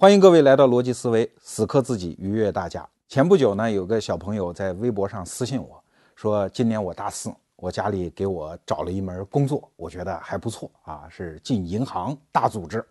[0.00, 2.88] 欢迎各位来到逻辑思维，死磕自己，愉悦大家。
[3.06, 5.78] 前不久呢，有个小朋友在微博上私信我
[6.16, 12.82] 说，今年我大四，我家里给我找了一门工作，我觉得还不错啊，是进银行大组织，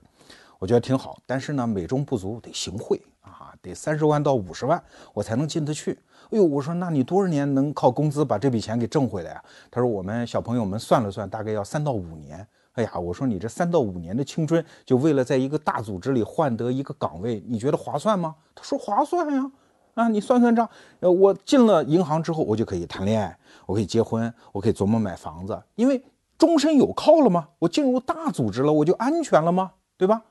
[0.60, 1.18] 我觉得挺好。
[1.26, 4.80] 但是呢，美中不足，得行贿啊，得三十万到五十万，
[5.12, 5.98] 我才能进得去。
[6.30, 9.44] 哎呦，我说那你多少年能靠工资把这笔钱给挣回来啊？
[9.72, 12.48] 他说我们小朋友们算了算，大概要三到五年。
[12.74, 18.36] 哎呀，我说你这三到五年的青春，就为了在一个大组织里换得一个岗位，你觉得划算吗？
[18.56, 19.52] 他说划算呀，
[19.96, 20.70] 啊，你算算账，
[21.02, 26.02] 呃，我进了银行之后，我就可以谈恋爱，我可以结婚，我可以琢磨买房子，因为
[26.38, 27.50] 终身有靠了吗？
[27.60, 29.72] 我进入大组织了，我就安全了吗？
[29.98, 30.22] 对吧？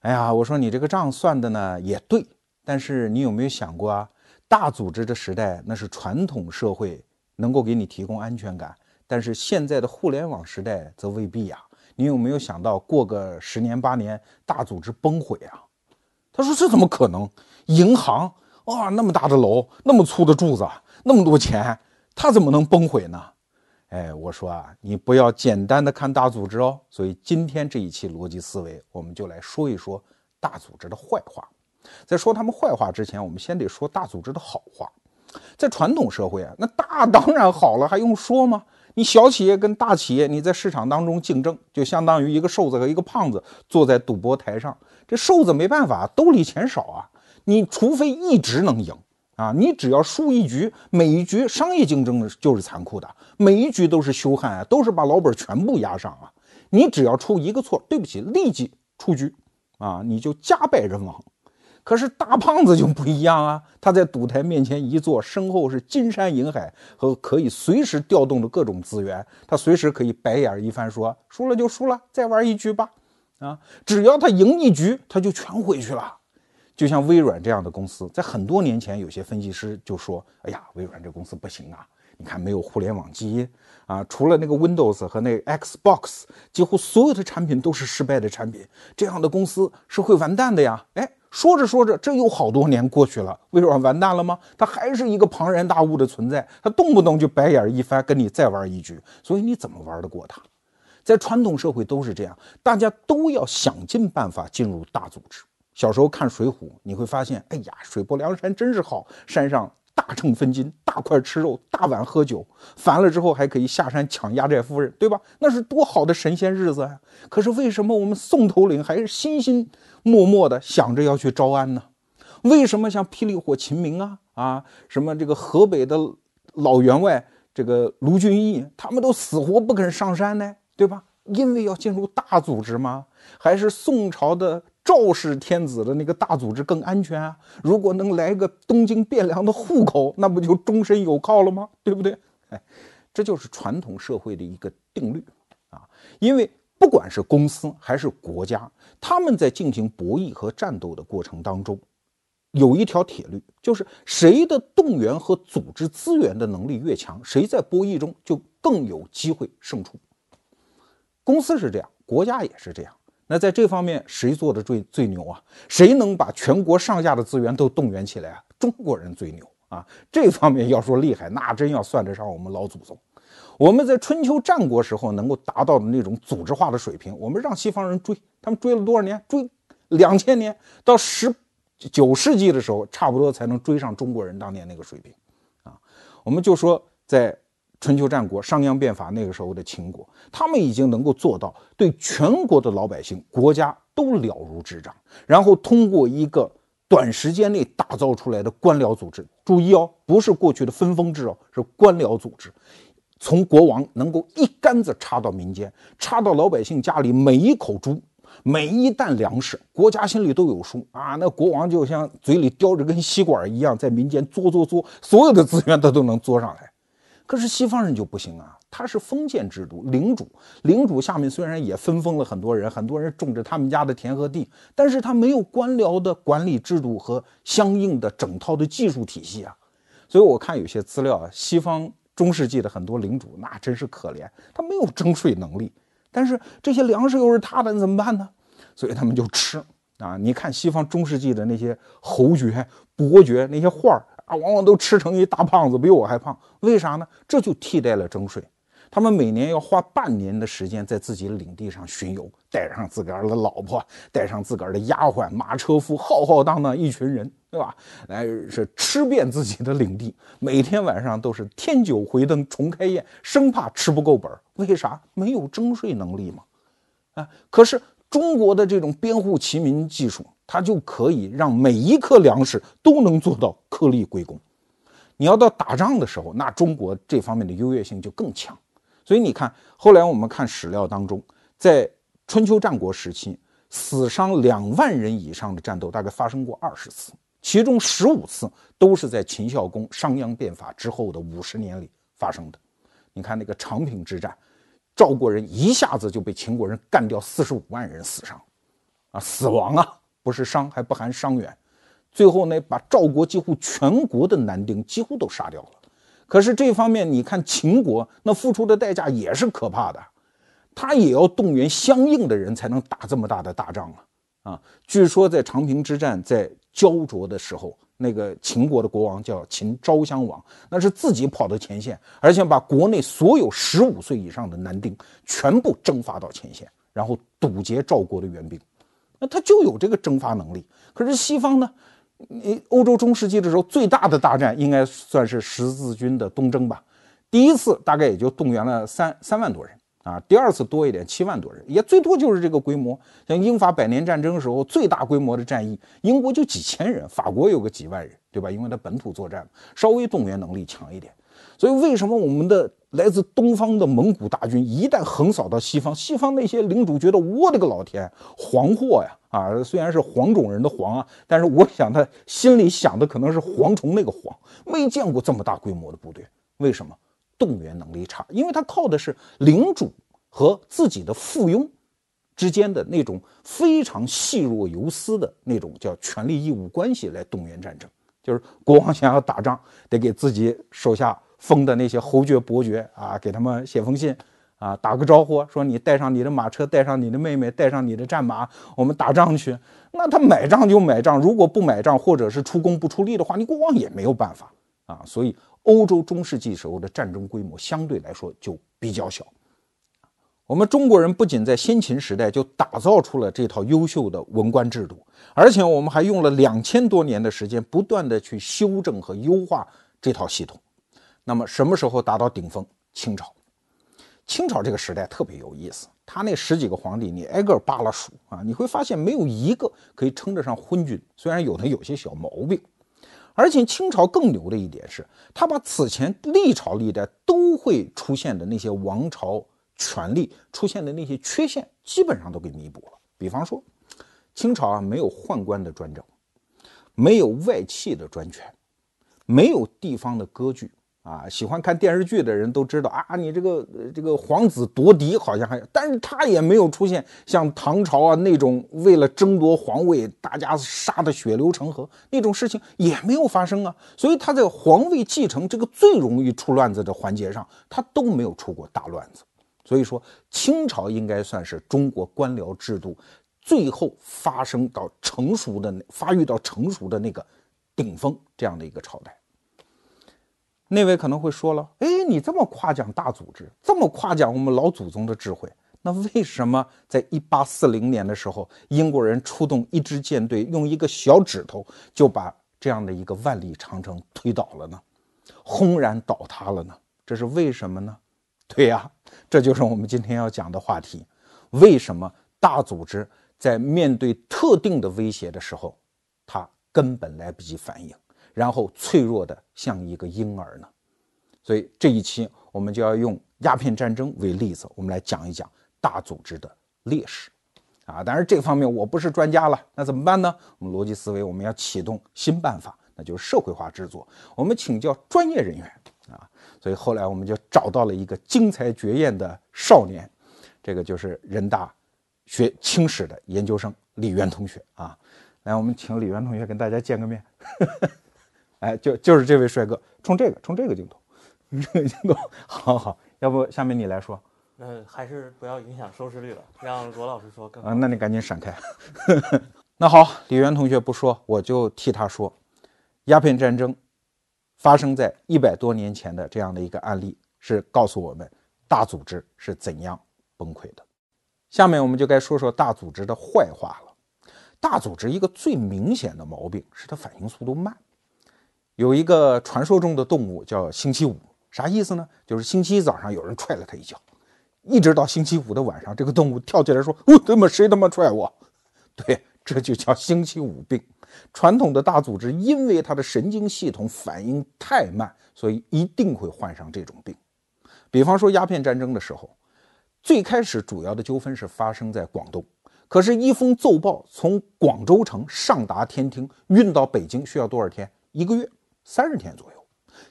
[0.00, 2.26] 哎呀，我说你这个账算的呢也对，
[2.64, 4.10] 但是你有没有想过啊？
[4.48, 7.02] 大组织的时代那是传统社会
[7.36, 8.74] 能够给你提供安全感。
[9.12, 11.62] 但是现在的互联网时代则未必呀！
[11.96, 15.62] 你有没有想到，过个十年八年，大组织崩毁啊？
[16.32, 17.28] 他说：“这怎么可能？
[17.66, 18.26] 银行
[18.64, 20.66] 啊，那么大的楼，那么粗的柱子，
[21.04, 21.78] 那么多钱，
[22.14, 23.22] 它怎么能崩毁呢？”
[23.92, 26.80] 哎，我说啊，你不要简单的看大组织哦。
[26.88, 30.02] 所以今天这一期逻辑思维，我们就来说一说
[30.40, 31.46] 大组织的坏话。
[32.06, 34.90] 在说他们坏话之前，我们先得说大组织的好话。
[35.58, 38.62] 在传统社会啊，那大当然好了，还用说吗？
[38.94, 44.76] 你小企业跟大企业，你在市场当中竞争，就相当于一个瘦子和一个胖子坐在赌博台上。
[45.08, 47.08] 这瘦子没办法，兜里钱少啊。
[47.44, 48.94] 你除非一直能赢
[49.36, 56.30] 啊，你只要输一局，每一局商业竞争就是残酷的，每一局都是羞汗啊，都是把老本全部压上啊。
[56.70, 59.34] 你只要出一个错，对不起，立即出局
[59.78, 61.22] 啊，你就家败人亡。
[61.84, 63.62] 可是大胖子就不一样啊！
[63.80, 72.90] 他在赌台面前一坐，身后是金山银海和可以随时调动的各种资源，他随时可以白眼一翻，说输了就输了，再玩一局吧。
[73.40, 76.18] 啊，只要他赢一局，他就全回去了。
[76.76, 81.86] 就像微软这样的公司，在很多年前，有些分析师就说：“哎呀，微软这公司不行啊！
[82.22, 83.48] 你看没有互联网基因
[83.86, 88.64] 啊，除了那个 Windows 和那 Xbox，几乎所有的产品都是失败的产品。
[88.96, 91.12] 这样的公司是会完蛋的呀！”哎。
[91.32, 94.38] 说着说着，这又好多年过去了，微软完蛋了吗？
[94.58, 100.42] 它还是一个庞然大物的存在，它动不动就白眼一翻，跟你再玩一局，所以你怎么玩得过它？
[101.02, 105.42] 在传统社会都是这样，大家都要想尽办法进入大组织。
[105.72, 106.52] 小时候看《水浒》，
[106.82, 109.72] 你会发现，哎呀，水泊梁山真是好，山上。
[109.94, 115.20] 大秤分金，大块吃肉，大碗喝酒，烦了之后还可以下山抢压寨夫人，对吧？
[115.38, 116.98] 那是多好的神仙日子啊！
[117.28, 119.70] 可是为什么我们宋头领还是心心
[120.02, 121.82] 默默的想着要去招安呢？
[122.42, 125.96] 为什么像霹雳火秦明啊啊，什么这个河北的
[126.54, 130.56] 老员外这个卢俊义，他们都死活不肯上山呢？
[130.74, 131.04] 对吧？
[131.26, 133.06] 因为要进入大组织吗？
[133.38, 134.62] 还是宋朝的？
[134.84, 137.36] 赵氏天子的那个大组织更安全啊！
[137.62, 141.68] 如果能来个东京汴梁的户口，那不就终身有靠了吗？
[141.84, 142.16] 对不对？
[142.48, 142.60] 哎，
[143.14, 145.24] 这就是传统社会的一个定律
[145.70, 145.88] 啊！
[146.18, 148.70] 因为不管是公司还是国家，
[149.00, 151.78] 他们在进行博弈和战斗的过程当中，
[152.50, 159.96] 有一条铁律，就是谁的动员和组织资源的能力越强，谁在博弈中就更有机会胜出。
[161.22, 162.92] 公司是这样，国家也是这样。
[163.26, 165.42] 那在这方面谁做的最最牛啊？
[165.68, 168.44] 谁能把全国上下的资源都动员起来啊？
[168.58, 169.86] 中国人最牛啊！
[170.10, 172.98] 这方面要说厉害，那真要算得上我们老祖宗。
[173.58, 179.22] 我们在春秋战国时候能够达到的那种组织化的水平，我们让西方人追，他们追了多少年？
[179.28, 179.48] 追
[179.88, 180.54] 两千年，
[180.84, 181.34] 到十
[181.78, 185.12] 九世纪的时候，差不多才能追上中国人当年那个水平
[185.62, 185.78] 啊！
[186.24, 187.34] 我们就说在。
[187.82, 194.94] 春秋战国，商鞅变法那个时候的秦国，他们已经能够做到对全国的老百姓、国家都了如指掌，
[195.26, 196.48] 然后通过一个
[196.88, 199.26] 短时间内打造出来的官僚组织。
[199.44, 202.52] 注意哦，不是过去的分封制哦，是官僚组织，
[203.18, 208.00] 从国王能够一竿子插到民间，插到老百姓家里每一口猪、
[208.44, 211.16] 每一担粮食，国家心里都有数啊。
[211.16, 216.71] 那国王就像嘴里叼着根吸管一样，在民间嘬嘬嘬，所有的资源他都能嘬上来。
[217.32, 220.30] 可是西方人就不行啊，他是封建制度，领主，
[220.64, 229.56] 领主下面虽然也分封了很多人，很多人种着他们家的田和地，但是他没有官僚的管理制度和相应的整套的技术体系啊。
[230.10, 235.72] 所以我看有些资料啊，西方中世纪的很多领主那真是可怜，他没有征税能力，
[236.10, 238.28] 但是这些粮食又是他的，怎么办呢？
[238.76, 239.56] 所以他们就吃
[239.96, 240.18] 啊。
[240.18, 244.04] 你看西方中世纪的那些侯爵、伯爵那些画儿。
[244.36, 247.06] 往往都吃成一大胖子，比我还胖，为啥呢？
[247.26, 248.42] 这就替代了征税。
[248.90, 257.74] 他们每年要花半年的时间在自己领地上巡游，带上自个儿的老婆，带上自个儿的丫鬟、马车夫，浩浩荡荡一群人，对吧？
[258.08, 264.38] 来是吃遍自己的领地，每天晚上都是添酒回灯、重开宴，生怕吃不够本儿。
[264.56, 265.00] 为啥？
[265.14, 266.42] 没有征税能力嘛。
[267.14, 267.80] 啊，可是
[268.10, 274.38] 中国的这种编户齐民技术，它就可以让每一颗粮食都能做到颗粒归公。
[275.16, 278.58] 你要到打仗的时候，那中国这方面的优越性就更强。
[279.04, 281.22] 所以你看，后来我们看史料当中，
[281.58, 281.88] 在
[282.26, 283.38] 春秋战国时期，
[283.70, 292.58] 死伤两万人以上的战斗大概发生过二十次，其中十五次都是在秦孝公商鞅变法之后的五十年里发生的。
[293.12, 294.36] 你看那个长平之战，
[294.94, 298.40] 赵国人一下子就被秦国人干掉四十五万人死伤，
[299.10, 301.56] 啊，死亡啊，不是伤，还不含伤员。
[302.10, 305.68] 最后呢，把赵国几乎全国的男丁几乎都杀掉了。
[306.26, 310.02] 可是这方面，你看秦国那付出的代价也是可怕的，
[310.74, 314.52] 他也要动员相应的人才能打这么大的大仗啊！
[314.52, 324.96] 啊，据说在长平之战在焦灼的时候，那个秦国的国王叫秦昭襄王，那是自己跑到前线，而且把国内所有十五岁以上的男丁
[325.26, 328.58] 全部征发到前线，然后堵截赵国的援兵。
[329.22, 330.66] 那他就有这个征发能力。
[330.92, 331.70] 可是西方呢？
[332.28, 336.82] 你欧洲中世纪的时候，最大的大战应该算是十字军的东征吧。
[337.30, 339.72] 第一次大概也就动员了三三万多人
[340.02, 342.98] 啊，第二次多一点，七万多人，也最多就是这个规模。
[343.26, 348.50] 像英法百年战争的时候，最大规模的战役，英国就几千人，法国有个几万人，对吧？
[348.50, 351.12] 因为它本土作战，稍微动员能力强一点。
[351.62, 359.16] 所以为什么我们的来自东方的蒙古大军一旦横扫到西方，西方那些领主觉得我的个老天，黄祸呀！
[359.28, 364.34] 啊，虽然是黄种人的黄啊，但是我想他心里想的可能是蝗虫那个蝗，
[364.66, 366.26] 没见过这么大规模的部队。
[366.56, 366.92] 为什么？
[367.38, 369.92] 动员能力差，因为他靠的是领主
[370.30, 371.64] 和自己的附庸
[372.34, 377.88] 之间的那种非常细若游丝的那种叫权利义务关系来动员战争。
[378.20, 384.16] 就是国王想要打仗，得给自己手下封的那些侯爵、伯爵啊，给他们写封信。
[384.58, 389.58] 啊，打个招呼，说你带上你的马车，带上你的妹妹，带上你的战马，我们打仗去。
[389.90, 394.52] 那他买账就买账，如果不买账，或者是出工不出力的话，你国王也没有办法
[394.86, 395.02] 啊。
[395.04, 395.34] 所以，
[395.64, 399.26] 欧洲中世纪时候的战争规模相对来说就比较小。
[400.46, 405.04] 我们中国人不仅在先秦时代就打造出了这套优秀的文官制度，
[405.34, 409.66] 而且我们还用了两千多年的时间，不断的去修正和优化
[410.00, 410.56] 这套系统。
[411.24, 412.66] 那么，什么时候达到顶峰？
[412.92, 413.32] 清朝。
[414.26, 422.60] 清朝这个时代特别有意思，他那十几个皇帝，你挨个扒拉数啊，你会发现没有一个可以称得上昏君，虽然有的有些小毛病。
[423.34, 429.44] 而且清朝更牛的一点是，他把此前历朝历代都会出现的那些王朝
[429.76, 432.98] 权力出现的那些缺陷，基本上都给弥补了。
[433.16, 433.62] 比方说，
[434.34, 436.04] 清朝啊没有宦官的专政，
[436.94, 438.44] 没有外戚的专权，
[439.24, 440.70] 没有地方的割据。
[441.02, 459.24] 啊，喜欢看电视剧的人都知道啊，你这个这个皇子夺嫡好像还，但是他也没有出现像唐朝啊那种为了争夺皇位大家杀的血流成河那种事情也没有发生啊，所以他在皇位继承这个最容易出乱子的环节上，他都没有出过大乱子。
[459.64, 460.00] 所以说，
[460.30, 462.96] 清朝应该算是中国官僚制度
[463.40, 467.24] 最后发生到成熟的、发育到成熟的那个
[467.74, 469.16] 顶峰这样的一个朝代。
[470.74, 475.46] 那位可能会说了：“哎，你这么夸奖大组织，这么夸奖我们老祖宗的智慧，
[475.82, 484.80] 那为什么在一八四零年的时候，英国人出动一支舰队，用一个小指头就把这样的一个万里长城推倒了呢？
[485.44, 486.74] 轰然倒塌了呢？
[487.04, 487.94] 这是为什么呢？
[488.48, 488.90] 对呀，
[489.28, 491.04] 这就是我们今天要讲的话题：
[491.50, 492.10] 为什么
[492.40, 493.06] 大组织
[493.38, 495.76] 在面对特定的威胁的时候，
[496.24, 497.94] 它根本来不及反应？”
[498.34, 500.68] 然后脆弱的像一个婴儿呢，
[501.42, 506.50] 所以这一期我们就要用鸦片战争为例子，我们来讲一讲大组织的
[506.84, 507.30] 劣势，
[507.86, 510.34] 啊，当然这方面我不是专家了，那怎么办呢？
[510.58, 515.64] 我们逻辑思维我们要启动新办法，那就是社会化制作，我们请教专业人员
[516.08, 516.28] 啊，
[516.60, 520.08] 所以后来我们就找到了一个精彩绝艳的少年，
[520.62, 521.72] 这个就是人大
[522.26, 524.96] 学清史的研究生李渊同学啊，
[525.42, 527.22] 来，我们请李渊同学跟大家见个面。
[528.62, 530.96] 哎，就就是这位帅哥，冲这个，冲这个镜头，
[531.50, 532.14] 这个镜头，
[532.46, 534.20] 好好，要不下面你来说，
[534.56, 538.56] 那还是不要影响收视率了，让罗老师说更啊，那你赶紧闪开。
[539.76, 542.32] 那好，李源同学不说，我就替他说，
[543.06, 543.74] 鸦片战争
[544.58, 548.30] 发生在一百多年前的这样的一个案例，是告诉我们，
[548.68, 550.00] 大组织是怎样
[550.36, 550.86] 崩溃的。
[551.50, 553.92] 下面我们就该说说大组织的坏话了。
[554.60, 557.76] 大组织一个最明显的毛病是它反应速度慢。
[558.76, 561.16] 有一个传说中的动物叫星期五，
[561.50, 562.08] 啥意思呢？
[562.26, 564.00] 就是星期一早上有人踹了它一脚，
[564.62, 568.32] 一直到星期五的晚上，这个动物跳起来说：“我他妈谁他妈踹我？”
[568.96, 570.80] 对，这就叫星期五病。
[571.34, 577.14] 传统的大组织因为它的神经系统反应太慢，所以一定会患上这种病。
[577.90, 579.28] 比方说鸦片战争的时候，
[580.02, 582.42] 最开始主要的纠纷是发生在广东。
[582.88, 587.90] 可是，一封奏报从广州城上达天听，运到北京需要多少天？
[588.12, 588.48] 一个月，
[588.84, 589.58] 三十天左右。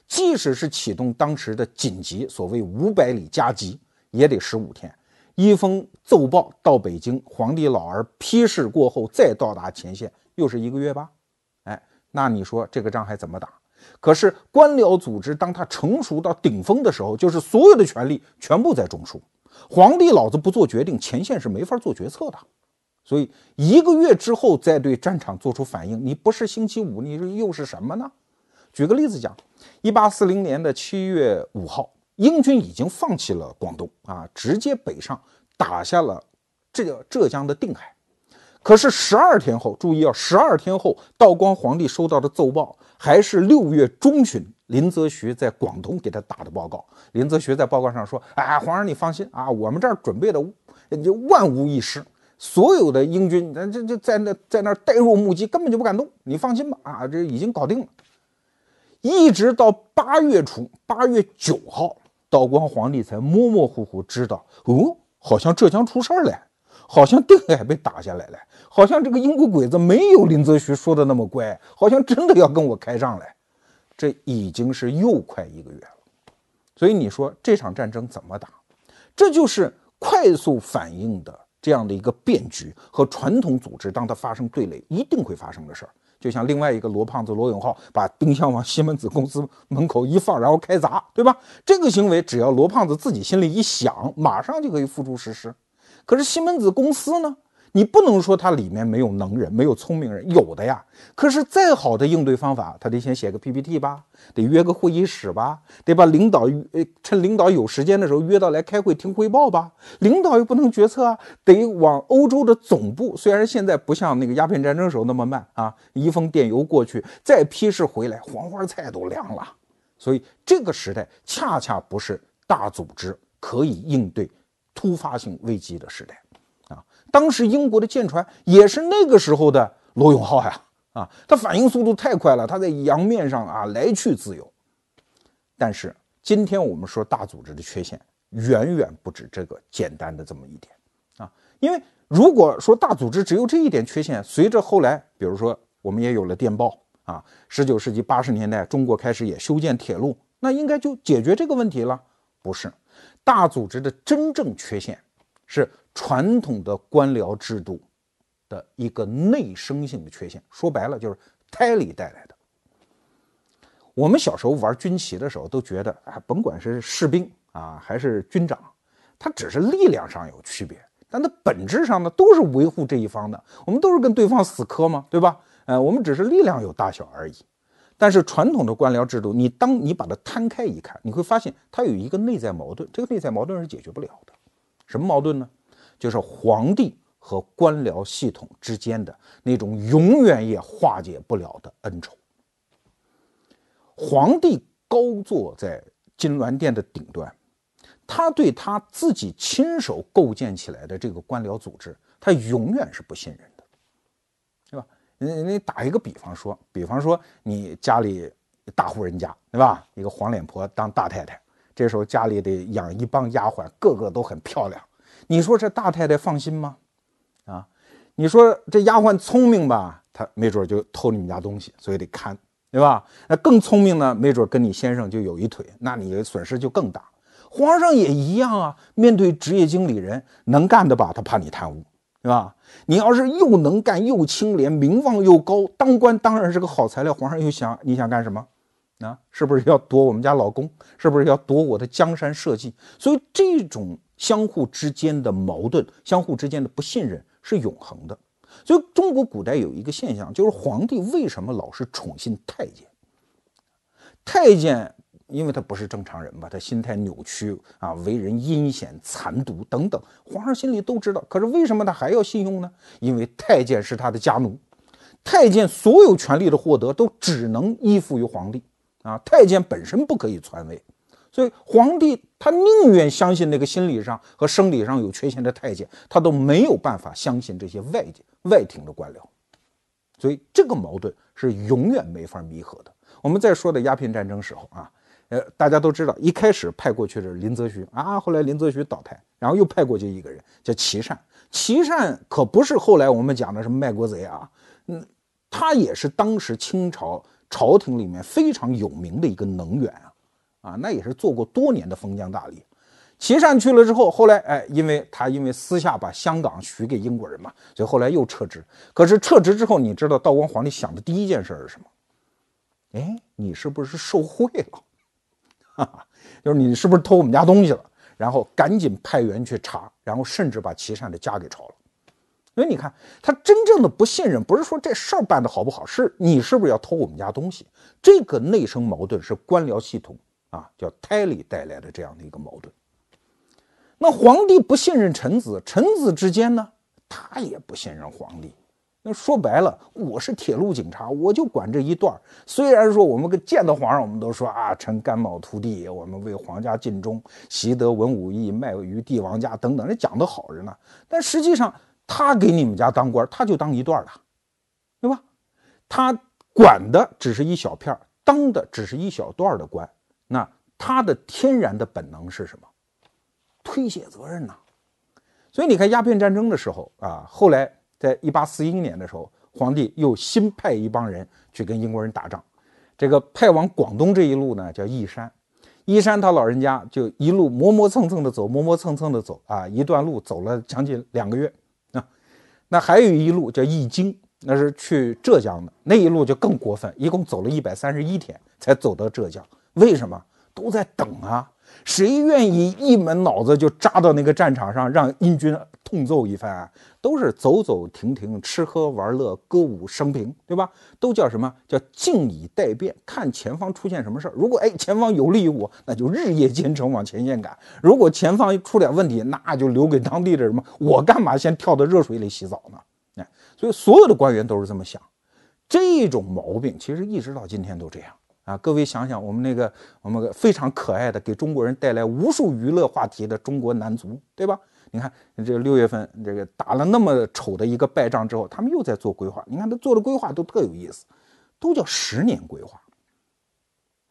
[0.06, 4.92] 即使是启动当时的紧急，所谓五百里加急，也得十五天。
[5.34, 11.10] 一封奏报到北京，皇帝老儿批示过后，再到达前线，又是一个月吧？
[11.64, 13.48] 哎，那你说这个仗还怎么打？
[13.98, 19.18] 可是官僚组织当他成熟到顶峰的时候，就是所有的权力全部在中枢，
[19.68, 22.38] 皇帝老子不做决定，前线是没法做决策的。
[23.02, 28.12] 所以一个月之后再对战场做出反应，你不是星期五，你又是什么呢？
[28.72, 29.36] 举个例子讲，
[29.82, 35.20] 一八四零年的七月五号，英军已经放弃了广东啊，直接北上
[35.58, 36.22] 打下了
[36.72, 37.94] 这个浙江的定海。
[38.62, 46.82] 可是十二天后，注意啊，十二天后，道光皇帝收到的奏报还是六月中旬，林则徐在广东给他打的报告。
[47.12, 50.40] 林则徐在报告上说：“哎，皇上你放心啊，我们这儿准备的
[51.02, 52.02] 就万无一失。”
[52.38, 56.08] 所有的英军，这这在那在那呆若木鸡，根本就不敢动。
[56.24, 57.86] 你放心吧，啊，这已经搞定了。
[59.02, 61.96] 一直到八月初，八月九号，
[62.30, 66.32] 道光皇帝才模模糊糊知道，哦，好像浙江出事儿了，
[66.88, 68.38] 好像定海被打下来了，
[68.70, 73.26] 好像这个英国鬼子没有林则徐说的那么乖，好像真的要跟我开仗了。
[73.96, 75.88] 这已经是又快一个月了。
[76.76, 78.48] 所以你说这场战争怎么打？
[79.14, 81.38] 这就是快速反应的。
[81.60, 85.92] 这样的一个变局和传统组织，当它发生对垒，一定会发生的事儿。
[86.22, 91.36] 就像另外一个罗胖子罗永浩把冰箱往西门子公司门口一放，然后开砸，对吧？
[91.66, 95.52] 这个行为只要罗胖子自己心里一想，马上就可以付诸实施。
[96.06, 97.36] 可是西门子公司呢？
[97.74, 100.84] 你不能说它里面没有能人，没有聪明人，有的呀。
[101.14, 109.72] 可是再好的应对方法，他得先写个 PPT 吧，得约个会议室吧，得把领导呃趁领导有时间的时候约到来开会听汇报吧。
[110.00, 113.16] 领导又不能决策啊，得往欧洲的总部。
[113.16, 119.42] 虽然现在不像那个鸦片战争时候那么慢啊，一封电邮过去，再批示回来，黄花菜都凉了。
[119.96, 124.30] 所以这个时代恰恰不是大组织可以应对
[124.74, 126.21] 突发性危机的时代。
[127.12, 130.62] 当时英国的舰船也是那个时候的罗永浩呀，
[130.94, 134.50] 啊，他反应速度太快了，他在洋面上啊来去自由。
[135.58, 138.00] 但是今天我们说大组织的缺陷
[138.30, 140.74] 远远不止这个简单的这么一点
[141.18, 152.00] 啊，因为如果说大组织只有这一点缺陷，随着后来比如说我们也有了电报啊，十九世纪八十年代中国开始也修建铁路，那应该就解决这个问题了？
[152.40, 152.72] 不是，
[153.22, 154.98] 大组织的真正缺陷
[155.44, 155.70] 是。
[155.94, 157.80] 传统的官僚制度
[158.48, 161.18] 的一个内生性的缺陷，说白了就是
[161.50, 162.34] 胎里带来的。
[163.94, 168.58] 我们小时候玩军旗的时候，都觉得啊，甭管是士兵啊还是军长，
[169.18, 173.44] 他只是力量上有区别，但他本质上呢都是维护这一方的。
[173.66, 175.38] 我们都是跟对方死磕嘛，对吧？
[175.66, 177.34] 呃，我们只是力量有大小而已。
[177.98, 184.32] 但是传统的官僚制度，你当你把它摊开一看，你会发现它有一个内在矛盾，这个内在矛盾是解决不了的。
[184.86, 185.48] 什么矛盾呢？
[186.02, 192.12] 就是皇帝和官僚系统之间的那种永远也化解不了的恩仇。
[193.94, 195.80] 皇帝高坐在
[196.16, 197.32] 金銮殿的顶端，
[198.04, 203.64] 他对他自己亲手构建起来的这个官僚组织，他永远是不信任的，
[204.72, 204.84] 对吧？
[205.18, 208.28] 你你打一个比方说，比方说你家里
[208.74, 209.86] 大户人家，对吧？
[209.94, 211.40] 一个黄脸婆当大太太，
[211.76, 214.82] 这时候家里得养一帮丫鬟，个个都很漂亮。
[215.26, 216.76] 你说这大太太放心吗？
[217.44, 217.66] 啊，
[218.14, 222.36] 你说这丫鬟聪明吧，她没准就偷你们家东西，所以得看，
[222.70, 223.04] 对吧？
[223.28, 227.02] 那更聪明呢，没准跟你先生就有一腿，那你损失就更大。
[227.50, 231.82] 皇上也一样啊，面对职业经理人，能干的吧，他怕你贪污，
[232.22, 232.54] 对吧？
[232.86, 237.12] 你要是又能干又清廉，名望又高，当官当然是个好材料。
[237.12, 238.46] 皇上又想你想干什么？
[239.00, 240.70] 啊，是不是要夺我们家老公？
[240.96, 242.72] 是不是要夺我的江山社稷？
[242.98, 243.98] 所以这种。
[244.22, 248.16] 相互之间的矛盾，相互之间的不信任是永恒的。
[248.64, 252.86] 所以中国古代有一个现象，就是皇帝为什么老是宠信太监？
[254.24, 254.94] 太监
[255.26, 261.20] 因为他不是正常人吧，他心态扭曲啊，为人阴险残毒等等，皇上心里都知道。
[261.28, 262.70] 可是为什么他还要信用呢？
[263.00, 264.56] 因为太监是他的家奴，
[265.24, 268.62] 太监所有权力的获得都只能依附于皇帝
[269.02, 270.80] 啊，太监本身不可以篡位，
[271.32, 278.20] 所以皇帝他宁愿相信那个心理上和生理上有缺陷的太监，他都没有办法相信这些外界
[278.50, 279.20] 外廷的官僚，
[280.18, 282.92] 所以这个矛盾是永远没法弥合的。
[283.20, 284.90] 我们在说的鸦片战争时候啊。
[285.28, 291.18] 呃，大家都知道，一开始派过去的林则徐啊，后来林则徐倒台，然后又派过去一个人叫琦善。
[291.50, 294.46] 琦善可不是后来我们讲的什么卖国贼啊，
[294.88, 295.02] 嗯，
[295.48, 300.11] 他也是当时清朝朝廷里面非常有名的一个能员啊，
[300.62, 302.54] 啊，那也是做过多年的封疆大吏。
[303.18, 308.64] 琦善去了之后，后来哎，因为他因为私下把香港许给英国人嘛，所以后来又撤职。
[308.92, 311.86] 可是撤职之后，你知道道光皇帝想的第一件事是什么？
[312.92, 314.82] 哎，你是不是受贿了？
[315.76, 316.06] 哈哈，
[316.42, 317.84] 就是你是不是偷我们家东西了？
[318.16, 321.74] 然后赶紧派员去查，然后甚至把琦善的家给抄了。
[322.54, 322.92] 所以你看，
[323.22, 327.66] 他真正的不信任，不是说这事儿办得好不好，是你是不是要偷我们家东西？
[328.02, 330.16] 这个内生矛盾是官僚系统
[330.52, 332.72] 啊，叫胎里带来的这样的一个矛盾。
[333.98, 336.68] 那皇帝不信任臣子，臣子之间呢，
[337.08, 338.54] 他也不信任皇帝。
[339.02, 342.14] 那说白了，我是铁路警察，我就管这一段
[342.46, 350.76] 虽然说我们跟见到皇上，我们都说啊，臣甘冒涂地，我们为皇家尽忠，习得文武艺，卖于帝王家等等，这讲的好着呢。
[351.08, 351.74] 但实际上，
[352.06, 354.12] 他给你们家当官，他就当一段了，
[355.00, 355.20] 对吧？
[355.88, 356.16] 他
[356.52, 359.88] 管的只是一小片当的只是一小段的官。
[360.84, 362.66] 他的天然的本能是什么？
[363.62, 364.56] 推卸责任呐。
[365.52, 367.72] 所以你看鸦片战争的时候啊，后来。
[368.02, 372.42] 在一八四一年的时候，皇帝又新派一帮人去跟英国人打仗。
[372.98, 375.30] 这个派往广东这一路呢，叫义山。
[375.84, 381.52] 义山他老人家就一路磨磨蹭蹭的走，磨磨蹭蹭的走啊，一段路走了将近两个月
[381.92, 382.04] 啊。
[382.66, 389.46] 那还有一路叫义经，那是去浙江的，那一路就更过分，一共走了一百三十一天才走到浙江。
[389.74, 390.20] 为什么？
[390.54, 391.50] 都在等啊。
[391.84, 396.50] 谁愿意一门脑子就扎到那个战场上，让英军痛揍一番？
[396.50, 400.70] 啊都是走走停停，吃喝玩乐，歌舞升平，对吧？
[401.00, 404.34] 都叫什么叫静以待变，看前方出现什么事儿。
[404.36, 410.62] 如果哎前方有利于我，那就日夜兼程往前线赶；如果前方出点问题，那就留给当地的人嘛。
[410.78, 412.78] 我干嘛先跳到热水里洗澡呢？
[413.16, 415.00] 哎，所以所有的官员都是这么想。
[415.68, 418.10] 这种毛病其实一直到今天都这样。
[418.44, 424.58] 啊，各位想想，我们那个我们非常可爱的，给中国人带来无数娱乐话题的中国男足，对吧？
[424.90, 425.10] 你看，
[425.44, 429.42] 这六月份这个打了那么丑的一个败仗之后，他们又在做规划。
[429.46, 431.06] 你看他做的规划都特有意思，
[431.58, 432.78] 都叫十年规划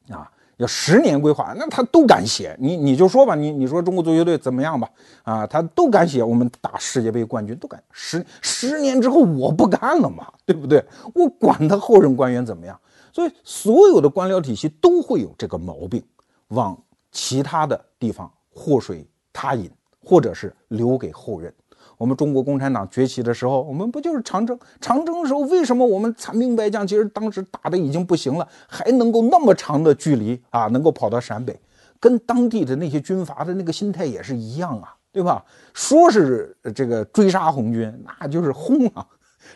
[0.09, 2.55] 啊，要十年规划，那他都敢写。
[2.59, 4.89] 你你就说吧，你你说中国足球队怎么样吧？
[5.23, 7.83] 啊，他都敢写，我们打世界杯冠军都敢。
[7.91, 10.83] 十十年之后我不干了嘛，对不对？
[11.13, 12.79] 我管他后任官员怎么样。
[13.13, 16.03] 所以，所有的官僚体系都会有这个毛病，
[16.49, 16.77] 往
[17.11, 19.69] 其他的地方祸水他引，
[20.03, 21.53] 或者是留给后人。
[21.97, 24.57] 我们中国共产党崛起的时候，我们不就是长征？
[24.79, 26.85] 长征的时候，为什么我们残兵败将？
[26.85, 31.59] 其实当时打的已经不行了，还能够那么长的距离啊，能够跑到陕北，
[31.99, 35.45] 跟当地的那些军阀的那个心态也是一样啊，对吧？
[35.73, 39.05] 说是这个追杀红军，那就是轰啊。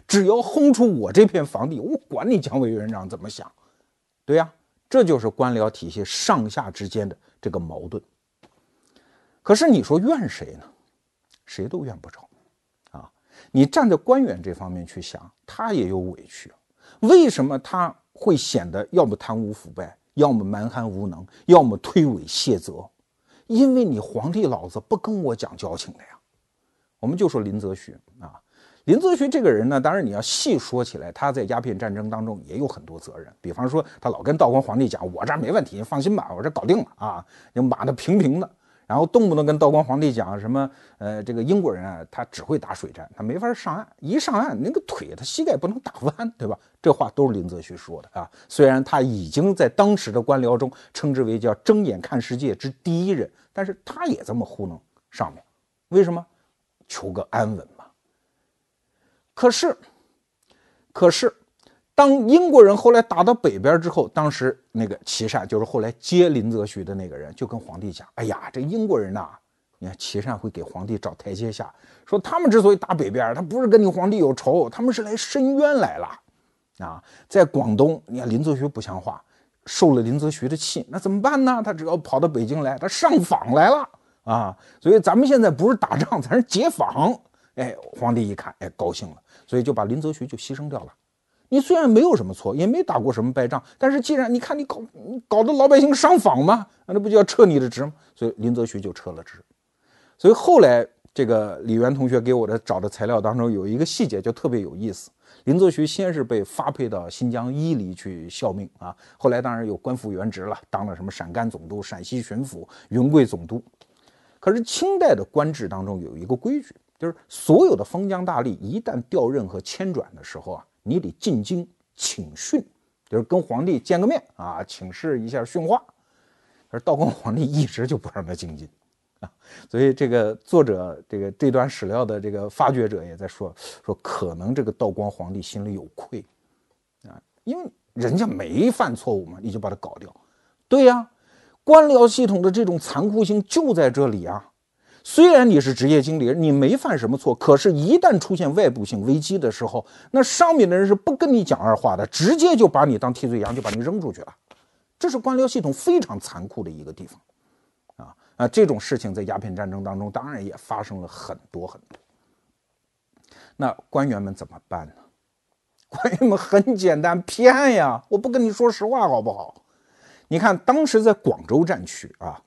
[0.07, 3.51] 只要轰出我这片房地，我管你蒋委员长怎么想，
[4.25, 4.53] 对呀，
[4.89, 8.01] 这就是官僚体系上下之间的这个矛盾。
[9.41, 10.63] 可是你说怨谁呢？
[11.45, 12.27] 谁都怨不着
[12.89, 13.11] 啊！
[13.51, 16.51] 你站在官员这方面去想，他也有委屈。
[17.01, 22.89] 为什么他会显得要么贪污腐败，要么蛮横无能，要么推诿卸责？
[23.45, 26.19] 因为你皇帝老子不跟我讲交情的呀。
[26.99, 28.41] 我们就说林则徐啊。
[28.85, 33.33] 林则徐这个人呢，当然你要细说起来，他在鸦片战争当中也有很多责任。
[33.41, 38.47] 比方说，他老跟道光皇帝讲：“我这儿没问题，你放心吧，我这搞定了啊，就码的平平的。”
[38.85, 40.69] 然后动不动跟道光皇帝讲什么
[40.99, 43.87] ：“呃，这个英国人啊，他只会打水战，他没法上岸。
[44.01, 48.29] 一上岸，那个腿他膝盖不能打弯，对吧？”这话都是林则徐说的啊。
[48.47, 55.43] 虽然他已经在当时的官僚中称之为叫“睁眼看世界之第一人”，但是他也这么糊弄上面，
[55.89, 56.23] 为什么？
[56.87, 57.67] 求个安稳。
[59.35, 59.77] 可是，
[60.91, 61.31] 可是，
[61.93, 69.29] 当英国人后来打到北边之后，当时那个琦善就是后来接林则徐的那个人，就跟皇帝讲：“哎呀，这英国人呐，
[69.77, 71.71] 你看琦善会给皇帝找台阶下，
[72.05, 76.07] 说他们之所以打北边，他不是跟你皇帝有仇，他们是来申冤来了。
[76.79, 79.21] 啊，在广东，你看林则徐不像话，
[79.65, 81.61] 受了林则徐的气，那怎么办呢？
[81.63, 83.89] 他只要跑到北京来，他上访来了
[84.23, 84.57] 啊！
[84.81, 87.17] 所以咱们现在不是打仗，咱是解访。
[87.55, 89.15] 哎，皇帝一看，哎，高兴了，
[89.45, 90.93] 所以就把林则徐就牺牲掉了。
[91.49, 94.81] 你虽然没有什么错，也没打过什么败仗，但是既然你看你搞
[95.27, 97.93] 搞得老百姓上访嘛，那不就要撤你的职吗？
[98.15, 99.43] 所以林则徐就撤了职。
[100.17, 105.11] 所以后来这个李元同学给我的找的材料当中有一个细节就特别有意思。
[105.43, 113.63] 林则徐先是被发配到新疆伊犁去效命啊，后来当然又官复原职了，当了什么陕甘总督、陕西巡抚、云贵总督。
[114.39, 122.65] 可是清代的官制当中有一个规矩，就是所有的封疆大吏一旦调任和迁转的时候啊，你得进京请训，
[123.09, 125.83] 就是跟皇帝见个面啊，请示一下训话。
[126.69, 128.67] 而道光皇帝一直就不让他进京
[129.19, 129.31] 啊。
[129.69, 133.53] 所以这个作者，这个这段史料的这个发掘者也在说，
[133.85, 136.23] 说可能这个道光皇帝心里有愧
[137.03, 140.13] 啊，因为人家没犯错误嘛，你就把他搞掉。
[140.67, 141.09] 对呀，
[141.63, 144.51] 官僚系统的这种残酷性就在这里啊。
[145.07, 154.35] 虽然你是职业经理人，你没犯什么错，可是，一旦出现外部性危机的时候，那上面的人是不跟你讲二话的，直接就把你当替罪羊，就把你扔出去了。
[154.97, 157.21] 这是官僚系统非常残酷的一个地方。
[158.35, 161.99] 啊，这种事情在鸦片战争当中当然也发生了很多很多。
[163.55, 164.93] 那官员们怎么办呢？
[165.87, 168.03] 官员们很简单，骗呀！
[168.09, 169.63] 我不跟你说实话好不好？
[170.29, 172.41] 你看当时在广州战区啊，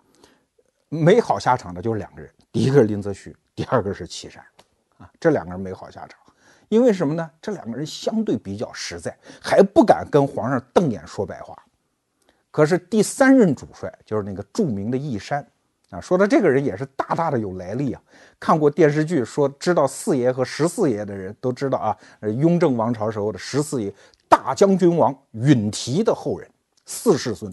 [0.88, 4.44] 没好下场的就是两个人，第一个是林则徐，第二个是岐山，
[4.98, 6.18] 啊，这两个人没好下场，
[6.68, 7.30] 因为什么呢？
[7.40, 11.56] 这两个人相对比较实在，还不敢跟皇上瞪眼说白话。
[12.50, 15.46] 可是第三任主帅就是那个著名的义山。
[15.90, 18.02] 啊，说到这个人也是大大的有来历啊！
[18.38, 23.90] 看过电视剧，说知道四爷和十四爷的人都知道啊，雍正王朝时候的十四爷，
[24.28, 26.46] 大将军王允提的后人，
[26.84, 27.50] 四世孙，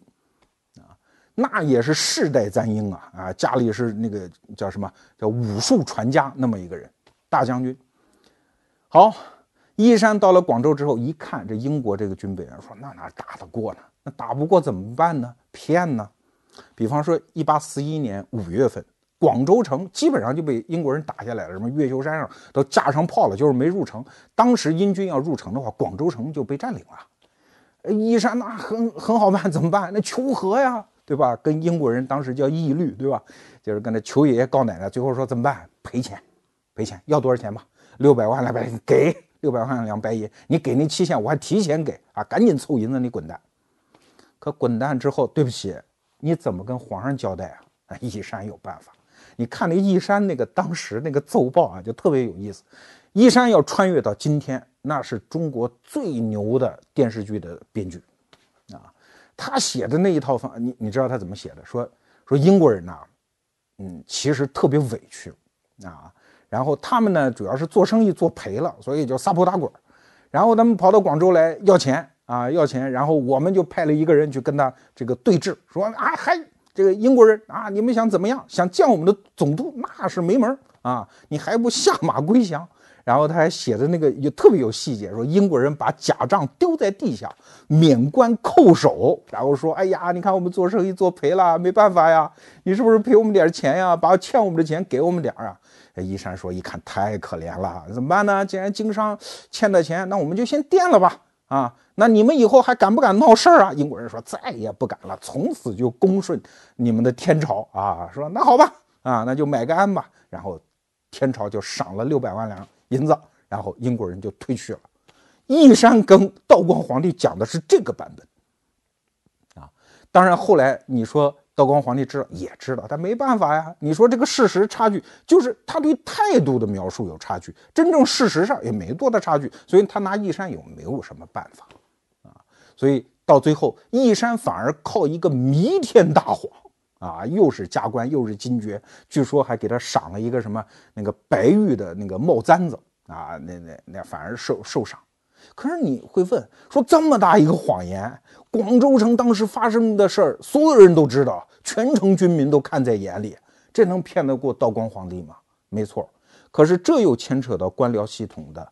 [1.36, 6.90] 那也是世代簪缨啊啊，家里是那个叫什么叫武术传家那么一个人，
[7.30, 7.78] 大将军。
[8.88, 9.14] 好，
[9.76, 13.80] 义山到了广州之后，一看这英国这个军备啊，说那哪打得过呢？
[14.04, 15.36] 那打不过怎么办呢？
[15.52, 16.10] 骗呢？
[16.74, 18.84] 比方说，一八四一年五月份，
[19.20, 24.02] 广州城基本上就被英国人打下来了，什么越秀山上都架上炮了，就是没入城。
[24.34, 27.92] 当时英军要入城的话，广州城就被占领了。
[27.94, 29.92] 义山那很很好办，怎么办？
[29.94, 31.36] 那求和呀，对吧？
[31.38, 33.22] 跟英国人当时叫义律，对吧？
[33.62, 35.70] 就是跟那求爷爷告奶奶，最后说怎么办？
[35.84, 36.20] 赔钱，
[36.74, 37.66] 赔钱，要多少钱吧？
[38.00, 43.40] 六百万两白银给六百万两白银，你给那期限我还提前给啊，赶紧凑银子，你滚蛋。
[44.40, 45.76] 可滚蛋之后，对不起。
[46.20, 47.62] 你怎么跟皇上交代啊？
[47.88, 48.92] 啊，义山有办法。
[49.36, 52.64] 你看那义山那个当时那个奏报啊，就特别有意思。
[53.14, 58.02] 义山要穿越到今天，那是中国最牛的电视剧的编剧
[58.74, 58.92] 啊。
[59.38, 61.64] 他写的那一套方，你你知道他怎么写的？
[61.66, 61.90] 说
[62.28, 63.00] 说英国人呐，
[63.78, 65.34] 嗯，其实特别委屈
[65.84, 66.12] 啊。
[66.50, 69.72] 然后他们呢，主要是做生意做赔了，所以就撒泼打滚。
[70.32, 72.10] 然后他们跑到广州来要钱。
[72.26, 76.36] 啊，要钱，然后我们就派了一个人去跟他这个对峙，说啊，嗨
[76.74, 78.44] 这个英国人啊，你们想怎么样？
[78.48, 81.08] 想降我们的总督，那是没门啊！
[81.28, 82.68] 你还不下马归降？
[83.06, 87.34] 然后他还写的那个也特别有细节，说英国人把假账丢在地下，
[87.68, 92.30] 免官叩首，然后说，哎呀，你看我们做生意做赔了，没办法呀，
[92.64, 93.96] 你是不是赔我们点钱呀？
[93.96, 95.58] 把欠我们的钱给我们点儿啊？
[95.98, 98.44] 一山说，一看太可怜了，怎么办呢？
[98.44, 99.18] 既然经商
[99.52, 101.22] 欠的钱，那我们就先垫了吧。
[101.46, 103.72] 啊，那你们以后还敢不敢闹事儿啊？
[103.74, 106.42] 英国人说再也不敢了，从此就恭顺
[106.76, 108.10] 你们的天朝啊。
[108.12, 110.10] 说那好吧，啊，那就买个安吧。
[110.28, 110.60] 然后
[111.12, 114.80] 天朝就赏了六百万两银子，然后英国人就退去了。
[115.48, 119.70] 义山跟道光皇帝讲的是这个版本啊。
[120.12, 121.36] 当然后来你说。
[121.58, 123.74] 道光皇帝知道也知道，但没办法呀。
[123.80, 131.66] 你说这个事实差距，就是他对态度的描述有差距，真正事实上也没多大差距，所以他拿义山有没有什么办法
[132.24, 132.36] 啊？
[132.76, 136.52] 所以到最后，义山反而靠一个弥天大谎
[137.00, 145.00] 啊，又是加官又是金爵，据说还给他赏了一个什么那个白玉的那个帽簪子啊，那那那反而受受赏。
[145.54, 148.12] 可是你会问说，这么大一个谎言，
[148.50, 153.38] 广州城当时发生的事儿，所有人都知道，全城军民都看在眼里，
[153.72, 155.36] 这能骗得过道光皇帝吗？
[155.70, 156.10] 没错。
[156.50, 158.68] 可是这又牵扯到官僚系统的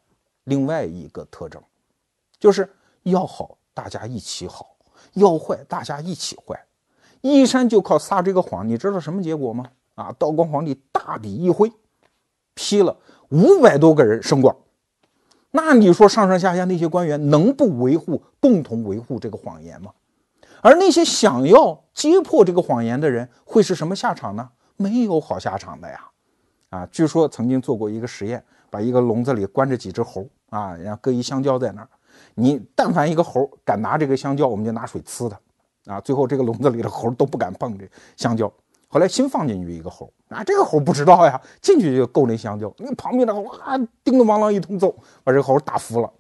[0.46, 1.62] 另外一个特征，
[2.40, 2.68] 就是
[3.04, 4.76] 要好大家一起好，
[5.14, 6.60] 要坏大家一起坏。
[7.32, 9.66] 义山就靠撒这个谎，你知道什么结果吗？
[9.96, 11.72] 啊，道光皇帝大笔一挥，
[12.54, 12.98] 批了
[13.30, 14.56] 五百多个人升官。
[15.52, 19.92] 那你说上上下下那些官员能不维护、共同维护这个谎言吗？
[20.62, 24.50] 而那些想要揭破这个谎言的人会是什么下场呢？
[24.76, 26.10] 没有好下场的呀！
[26.70, 31.90] 啊，据说曾经做过一个实验，把一个笼子里关着几只猴啊，然后搁一香蕉在那儿，
[32.34, 35.40] 你但凡一个猴敢拿这个香蕉，我们就拿水呲它，
[35.86, 38.52] 啊，最后这个笼子里的猴都不敢碰这香蕉。
[38.88, 46.12] 后来新放进去一个猴，啊，这个猴不知道呀，进去就够那香蕉，那旁边的哇，叮咚咣啷一通揍，把这个猴打服了。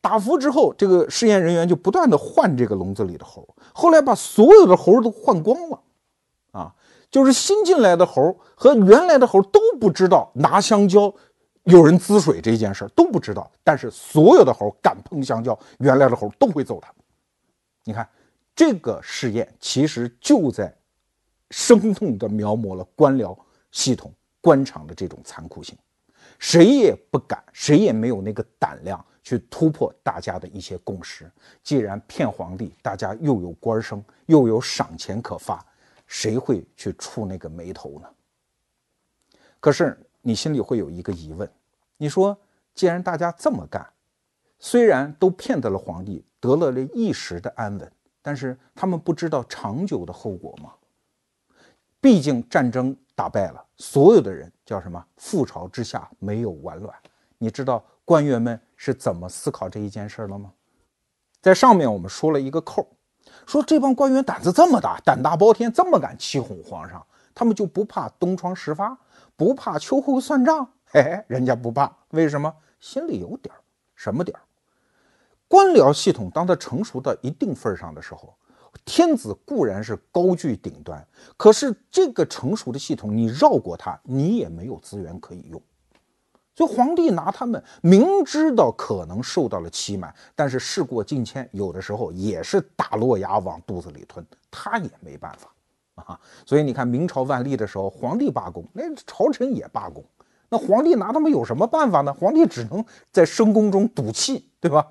[0.00, 5.80] 打服之后，这个试验人员就不断的换这个笼子里的猴，后来把所有的猴都换光了，
[6.52, 6.74] 啊，
[7.10, 11.12] 就是新进来的猴和原来的猴都不知道拿香蕉
[11.64, 16.92] 有人滋水这件事都不知道，但是所有的猴敢碰香蕉，原来的猴都会揍他。
[17.84, 18.08] 你看
[18.58, 20.76] 这个试验其实就在
[21.52, 23.38] 生动地描摹了官僚
[23.70, 25.78] 系统官场的这种残酷性，
[26.40, 29.04] 谁也不敢，谁也没有那个胆量。
[29.22, 31.30] 去突破大家的一些共识。
[31.62, 35.62] 既然骗皇帝，大家又有官升，又有赏钱可发，
[36.06, 38.08] 谁会去触那个眉头呢？
[39.60, 41.46] 可是你心里会有一个疑问：
[41.98, 42.34] 你说，
[42.74, 43.86] 既然大家这么干，
[44.58, 47.92] 虽然都骗得了皇帝，得了了一时的安稳，
[48.28, 50.74] 但是他们不知道长久的后果吗？
[51.98, 55.02] 毕竟战争打败了，所有的人叫什么？
[55.18, 56.94] 覆巢之下没有完卵。
[57.38, 57.82] 你知道？
[58.04, 60.52] 官员们是怎么思考这一件事了吗？
[61.40, 62.86] 在上面我们说了一个扣，
[63.46, 67.02] 说这帮官员胆子这么大，胆大包天，这么敢欺哄皇上，
[67.34, 68.94] 他们就不怕东窗事发，
[69.36, 70.70] 不怕秋后算账？
[70.84, 72.54] 嘿嘿，人家不怕，为什么？
[72.78, 73.58] 心里有点儿
[73.94, 74.42] 什么点儿？
[75.48, 78.34] 官僚系统当它成熟到一定份儿上的时候，
[78.84, 81.04] 天子固然是高居顶端，
[81.36, 85.60] 可是这个成熟的系统，你绕过它，你也没有资源可以用。
[86.54, 96.20] 所以皇帝拿他们，明知道可能受到了欺瞒，但是事过境迁，有的时候也是打落牙往肚子里吞，他也没办法啊。
[96.44, 100.04] 所以你看明朝万历的时候，皇帝罢工，那朝臣也罢工，
[100.48, 102.12] 那皇帝拿他们有什么办法呢？
[102.12, 104.84] 皇帝只能在深宫中赌气，对吧？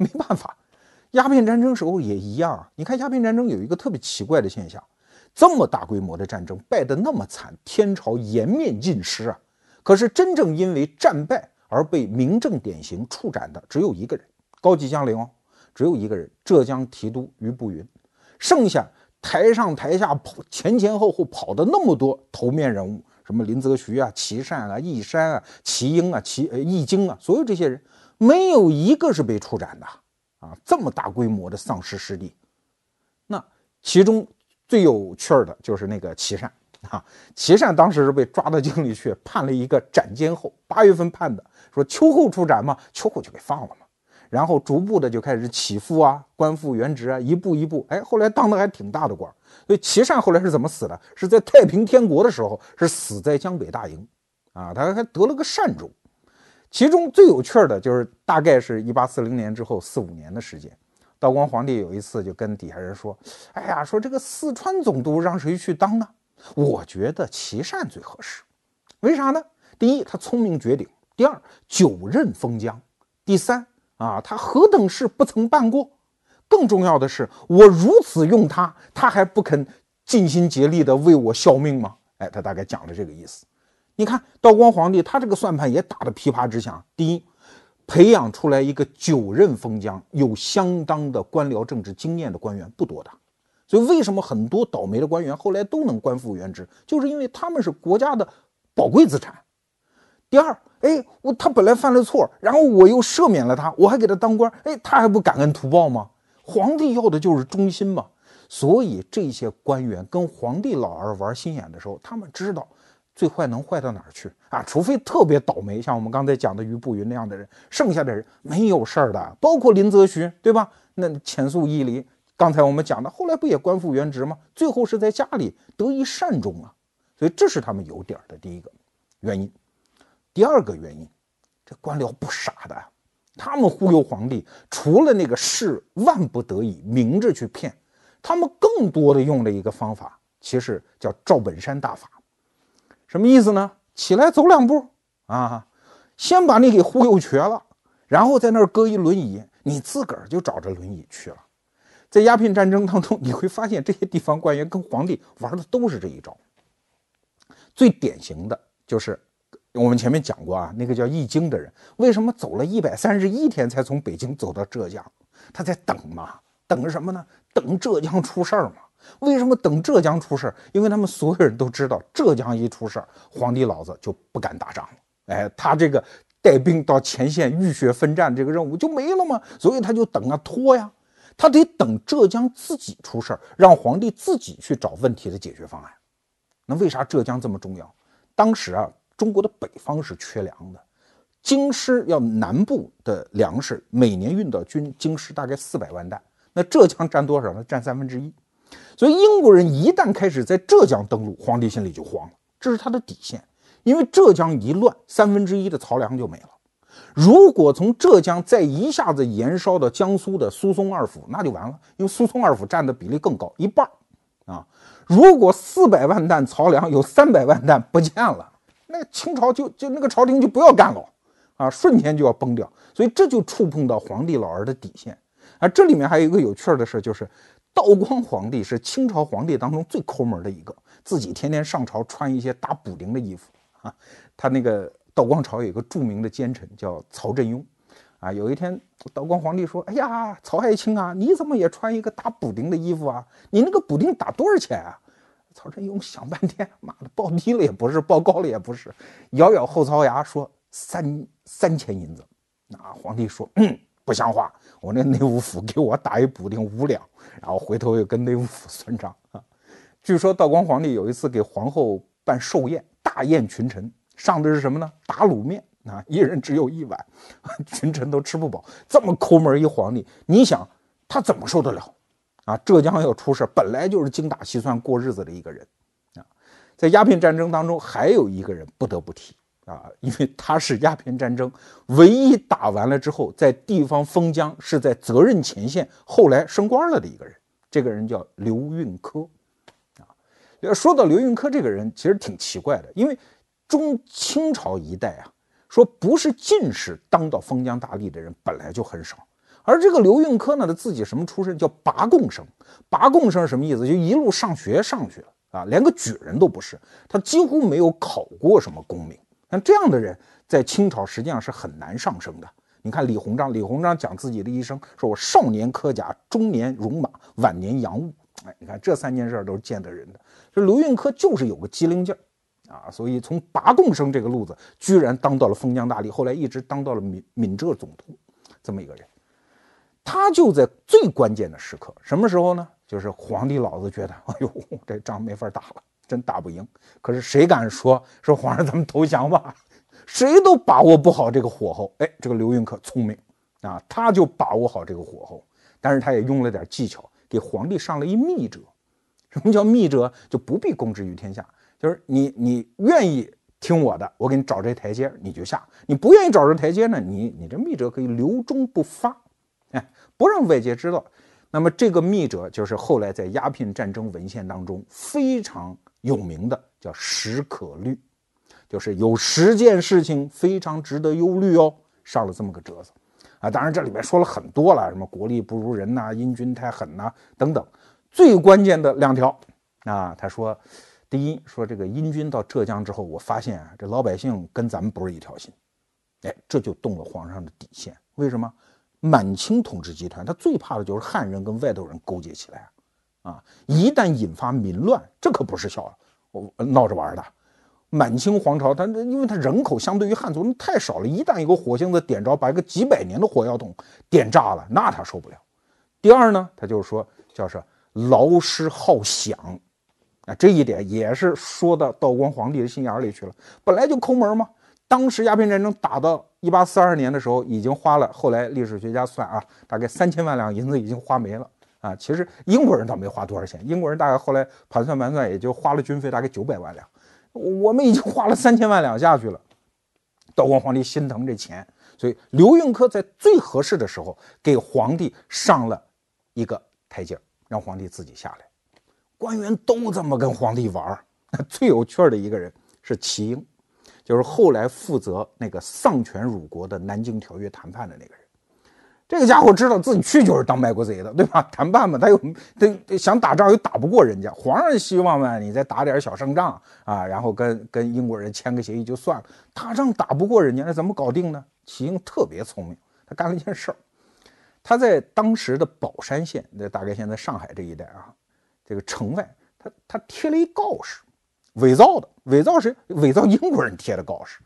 [0.00, 0.56] 没办法。
[1.12, 2.70] 鸦片战争时候也一样啊。
[2.76, 4.82] 你看鸦片战争有一个特别奇怪的现象，
[5.34, 9.38] 这么大规模的战争败得那么惨，天朝颜面尽失啊。
[9.82, 14.24] 可是真正因为战败而被明正典刑处斩的只有一个人，
[14.60, 15.28] 高级将领哦，
[15.74, 17.86] 只有一个人，浙江提督于步云。
[18.38, 18.86] 剩下
[19.20, 27.82] 台上台下跑前前后后跑的那么多头面人物，什么林则徐啊、琦善啊、义山啊、齐英啊、齐呃易经啊，所有这些人
[28.22, 29.86] 没有一个是被处斩的
[30.40, 30.54] 啊！
[30.62, 32.34] 这么大规模的丧失失地，
[33.26, 33.42] 那
[33.80, 34.26] 其中
[34.68, 36.52] 最有趣儿的就是那个琦善。
[36.90, 37.02] 啊，
[37.34, 43.86] 琦善当时是被抓到京里去，判了一个斩监后，八月份判的，说秋后处斩嘛，秋后就给放了嘛。
[44.28, 49.32] 然后逐步的就开始起复啊，官复原职啊，一步一步，哎，后来当的还挺大的官。
[49.66, 51.00] 所以琦善后来是怎么死的？
[51.16, 54.06] 是在太平天国的时候，是死在江北大营，
[54.52, 55.90] 啊，他还得了个善终。
[56.70, 60.70] 其中最有趣的就是，大概是一八四零年之后四五年的时间，
[61.18, 63.16] 道光皇帝有一次就跟底下人说，
[63.52, 66.08] 哎呀，说这个四川总督让谁去当呢？
[66.54, 68.42] 我觉得琦善最合适，
[69.00, 69.42] 为啥呢？
[69.78, 72.74] 第一，他聪明绝顶；第二，久任封疆；
[73.24, 75.90] 第三，啊，他何等事不曾办过？
[76.48, 79.66] 更重要的是，我如此用他，他还不肯
[80.04, 81.96] 尽心竭力的为我效命吗？
[82.18, 83.44] 哎，他大概讲了这个意思。
[84.00, 86.82] 你看，道光皇帝他这个算盘也打得噼啪直响。
[86.96, 87.22] 第一，
[87.86, 93.10] 培养出来一个九任封疆、有相当的官僚政治经验的官员不多的。
[93.66, 98.26] 所以，为什么很多倒霉的官员后来都能官复原职，就是因为他们是国家的
[98.74, 99.38] 宝贵资产。
[100.30, 106.08] 第二，哎，我他本来犯了错，然后我又赦免了他，我还给他当官，哎，他还不感恩图报吗？
[106.42, 108.06] 皇帝要的就是忠心嘛。
[108.48, 112.66] 所以这些官员跟皇帝老儿玩心眼的时候，他们知道
[113.20, 114.62] 最坏能坏到哪儿去啊？
[114.66, 120.70] 除非特别倒霉，像我们刚才讲的于步云那样的人，剩下的人没有事儿的，包括林则徐，对吧？
[120.94, 122.02] 那前诉义离。
[122.34, 124.38] 刚才我们讲的，后来不也官复原职吗？
[124.54, 126.72] 最后是在家里得以善终啊，
[127.18, 128.72] 所以这是他们有点的第一个
[129.20, 129.52] 原因。
[130.32, 131.06] 第二个原因，
[131.66, 132.82] 这官僚不傻的，
[133.36, 137.70] 他们忽悠皇帝，除了那个是万不得已明着去骗，
[138.22, 142.08] 他们更多的用了一个方法，其实叫赵本山大法。
[143.10, 143.72] 什么意思呢？
[143.96, 144.86] 起来走两步
[145.26, 145.66] 啊，
[146.16, 147.60] 先把你给忽悠瘸了，
[148.06, 151.36] 然后在那儿搁一轮椅，你自个儿就找着轮椅去了。
[152.08, 156.36] 在鸦片战争当中，你会发现这些地方官员跟皇帝玩的都是这一招。
[157.74, 159.20] 最典型的就是
[159.72, 165.04] 我们前面讲过啊，那个叫易经的人，为什么走了一百三十一天才从北京走到浙江？
[165.52, 167.26] 他在等嘛，等什么呢？
[167.52, 168.76] 等浙江出事儿嘛。
[169.20, 170.54] 为什么等浙江出事儿？
[170.72, 175.34] 因为他们所有人都知道，浙江一出事儿，皇帝老子就不敢打仗了。
[175.34, 176.02] 哎，他这个
[176.42, 179.40] 带兵到前线浴血奋战这个任务就没了吗？
[179.58, 180.90] 所以他就等啊拖呀，
[181.36, 185.90] 他得等浙江自己出事儿，让皇帝自己去找问题的解决方案。
[186.66, 187.94] 那为啥浙江这么重要？
[188.34, 190.80] 当时啊，中国的北方是缺粮的。
[191.42, 196.20] 京师要南部的粮食每年运到军京师大概四百万担，
[196.52, 197.64] 那浙江占多少呢？
[197.64, 198.32] 占三分之一。
[198.96, 203.42] 所以英国人一旦开始在浙江登陆，皇帝心里就慌了，这是他的底线。
[203.82, 206.48] 因为浙江一乱，三分之一的漕粮就没了。
[207.14, 213.88] 如果从浙江再一下子延烧到江苏的苏松二府，那就完了，因为苏松二府占的比例更高，一半
[214.44, 214.66] 啊。
[215.06, 218.52] 如果四百万担漕粮有三百万担不见了，
[218.86, 221.04] 那清朝就就那个朝廷就不要干了。
[221.56, 225.16] 啊，瞬间就要崩掉，所以这就触碰到皇帝老儿的底线。
[225.58, 227.28] 啊，这里面还有一个有趣儿的事，就是
[227.72, 233.94] 道光皇帝是清朝皇帝当中最抠门的一个，自己天天上朝穿一些打补丁的衣服啊。
[234.36, 237.64] 他那个道光朝有一个著名的奸臣叫曹振庸，
[238.18, 238.80] 啊，有一天
[239.12, 243.26] 道光皇帝说：“哎呀，曹爱卿啊，你怎么也穿一个打补丁的衣服啊？
[243.50, 244.98] 你那个补丁打多少钱啊？”
[245.54, 248.94] 曹振庸想半天，妈的，报低了也不是，报高了也不是，
[249.30, 250.50] 咬咬后槽牙说。
[250.72, 252.24] 三三千银子，
[252.68, 257.00] 那皇帝说，嗯，不像话，我那内务府给我打一补丁五两，
[257.40, 259.42] 然后回头又跟内务府算账啊。
[260.02, 264.90] 据说道光皇帝有一次给皇后办寿宴，大宴群臣，上的是什么呢？
[265.06, 267.06] 打卤面啊， 一人只有一碗，
[267.66, 268.64] 群臣都吃不饱。
[268.88, 270.66] 这么抠门一皇帝，你想
[271.06, 271.94] 他怎么受得了？
[272.46, 275.66] 啊，浙江要出事，本来就是精打细算过日子的一个人
[276.14, 276.24] 啊。
[276.76, 279.36] 在鸦片战争当中，还有一个人不得不提。
[279.70, 281.50] 啊，因为他是鸦片战争
[281.86, 287.32] 唯一打完了之后，在地方封疆是在责任前线，后来升官了的一个人。
[287.70, 289.20] 这个人叫刘运科。
[289.98, 293.16] 啊，说到刘运科这个人，其实挺奇怪的，因为
[293.68, 295.30] 中清朝一代啊，
[295.68, 299.16] 说不是进士当到封疆大吏的人本来就很少。
[299.62, 301.56] 而这个刘运科呢，他自己什么出身？
[301.56, 302.44] 叫拔贡生。
[302.88, 303.86] 拔贡生什么意思？
[303.86, 306.76] 就一路上学上去了啊，连个举人都不是，
[307.08, 309.16] 他几乎没有考过什么功名。
[309.50, 312.48] 像这样的人在清朝实际上是很难上升的。
[312.82, 318.12] 你看李鸿章，李鸿章讲自己的一生，说我少年科甲，中年戎马，晚年洋务。
[318.46, 320.20] 哎，你看这三件事都是见得人的。
[320.52, 328.16] 这刘运科就是有个机灵劲儿啊，所以从拔贡生这个路子，居然当到了封疆大吏，后来一直当到了闽闽浙总督，
[328.62, 329.04] 这么一个人。
[330.02, 332.66] 他就在最关键的时刻，什么时候呢？
[332.86, 334.52] 就是皇帝老子觉得，哎呦，
[334.86, 335.82] 这仗没法打了。
[336.10, 336.66] 真打不赢，
[337.00, 339.54] 可是谁敢说说皇上咱们投降吧？
[340.06, 341.94] 谁都把握不好这个火候。
[341.98, 343.16] 哎，这个刘运可聪明
[343.60, 345.46] 啊，他就把握好这个火候，
[345.80, 348.58] 但是他也用了点技巧，给皇帝上了一密折。
[349.30, 350.12] 什么叫密折？
[350.28, 351.46] 就不必公之于天下，
[351.78, 359.16] 就是你你愿意听我的，我给你找这台阶你就下；你不愿意找这台阶呢，你你这密折可以留中不发，
[359.70, 361.04] 哎，不让外界知道。
[361.52, 365.76] 那么这个密折就是后来在鸦片战争文献当中非常。
[366.02, 367.98] 有名的叫十可虑，
[368.68, 372.90] 就是有十件事情非常值得忧虑哦，上了这么个折子
[373.38, 373.50] 啊。
[373.50, 377.66] 当然这里面说了很多了，什么国力不如人呐，英军太狠呐等等。
[378.10, 379.38] 最关键的两条
[379.84, 380.58] 啊，他说，
[381.08, 385.52] 第一说这个英军到浙江之后，我发现啊，这老百姓跟咱们不是一条心，
[386.22, 387.96] 哎，这就动了皇上的底线。
[388.16, 388.52] 为什么？
[389.02, 392.58] 满清统治集团他最怕的就是汉人跟外头人勾结起来。
[392.58, 392.68] 啊！
[393.22, 395.96] 啊一旦引发民乱，这可不是笑，
[396.30, 397.24] 我闹着玩的。
[397.92, 403.74] 满清皇朝，它因为它人口相对于汉族太少了，一旦一个火星子点着，把一个几百年的火药桶
[404.08, 405.36] 点炸了，那他受不了。
[406.00, 407.04] 第二呢，他就是说，
[407.34, 407.60] 叫是
[407.92, 409.34] 劳师好饷
[410.26, 413.32] 啊，这一点也是说到道光皇帝的心眼里去了。
[413.64, 414.48] 本来就抠门嘛。
[414.86, 421.50] 当时鸦片战争打到一八四二年的时候，已经花了，后来历史学家算啊，大概三千万两银子已经花没了。
[421.80, 426.86] 啊，其实英国人倒没花多少钱，英国人大概后来盘算盘算，也就花了军费大概九百万两，
[427.32, 429.40] 我们已经花了三千万两下去了。
[430.34, 431.66] 道光皇帝心疼这钱，
[431.98, 435.82] 所以刘运科在最合适的时候给皇帝上了
[436.34, 438.46] 一个台阶，让皇帝自己下来。
[439.18, 441.04] 官员都这么跟皇帝玩儿，
[441.48, 443.46] 最有趣的一个人是齐英，
[444.04, 448.19] 就是后来负责那个丧权辱国的南京条约谈判的那个人。
[449.10, 451.42] 这个家伙知道自己去就是当卖国贼的，对吧？
[451.50, 452.16] 谈判嘛，他又
[452.60, 459.24] 他想打仗又打不过人家，皇上希望嘛，你再打点小胜仗啊，然后跟跟英国人签个协议就算了。
[459.52, 461.44] 打仗打不过人家，那怎么搞定呢？
[461.66, 463.76] 齐英特别聪明，他干了一件事儿，
[464.62, 468.14] 他在当时的宝山县，那大概现在上海这一带啊，
[468.64, 471.00] 这个城外，他他贴了一告示，
[471.54, 472.72] 伪造的，伪造谁？
[472.86, 474.38] 伪造英国人贴的告示。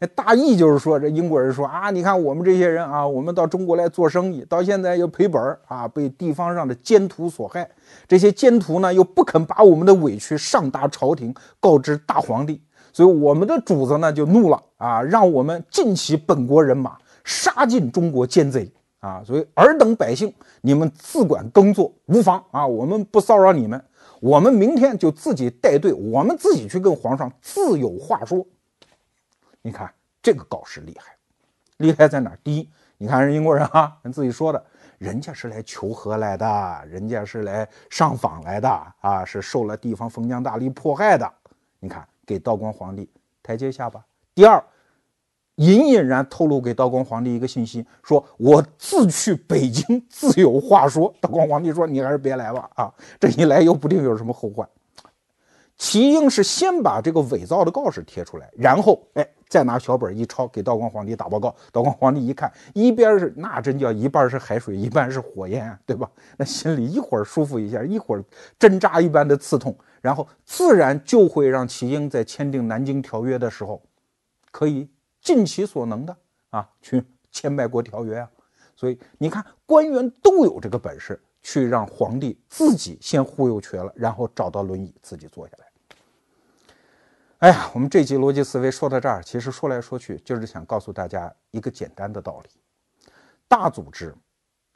[0.00, 7.68] 那大意就是说，这英国人说啊，你看我们这些人啊，我们到中国来做生意，到现在又赔本儿啊，被地方上的奸徒所害。
[8.06, 18.70] 这些奸徒呢，又不肯把我们的委屈上达朝廷，告知大皇帝，所以我们的主子呢就怒了啊，让我们尽起本国人马，杀尽中国奸贼
[19.00, 19.20] 啊。
[19.26, 23.82] 所以尔等百姓，你们自管耕作无妨啊，我们不骚扰你们，
[24.20, 28.46] 我们明天就自己带队，我们自己去跟皇上自有话说。
[29.62, 29.92] 你看
[30.22, 31.16] 这个告示厉害，
[31.78, 32.38] 厉害在哪儿？
[32.42, 34.64] 第一，你看人英国人啊，人自己说的，
[34.98, 38.68] 人家是来求和来的，人家是来上访来的
[39.00, 41.30] 啊，是受了地方封疆大吏迫害的。
[41.80, 43.08] 你看，给道光皇帝
[43.42, 44.04] 台阶下吧。
[44.34, 44.62] 第二，
[45.56, 51.12] 隐隐然透露给道光皇帝一个信息，说我自去北京自有话说。
[51.20, 54.68] 道光皇帝说，你还是别来吧，啊，这一来又不定有什么后患。
[55.76, 61.54] 齐英是先把这个伪造的告示贴出来，然后哎，再拿小本一抄，给道光皇帝打报告。
[61.72, 66.10] 道光皇帝一看，一边是那真叫一半是海水，一半是火焰，对吧？
[66.36, 68.24] 那心里一会儿舒服一下，一会儿
[68.58, 73.82] 针扎一般的刺痛，然后自然就会让齐英在签订南京条约的时候，
[74.50, 74.88] 可以
[75.20, 76.16] 尽其所能的
[76.50, 78.30] 啊，去签卖国条约啊。
[78.76, 85.67] 所以你看，官员都有这个本事，去让皇帝自己先忽悠瘸了，然后找到轮椅自己坐下来。
[87.38, 92.50] 哎呀，我们这集逻辑思维说到这儿，其实说来说去就是想告诉大家一个简单的道理：
[93.46, 94.12] 大组织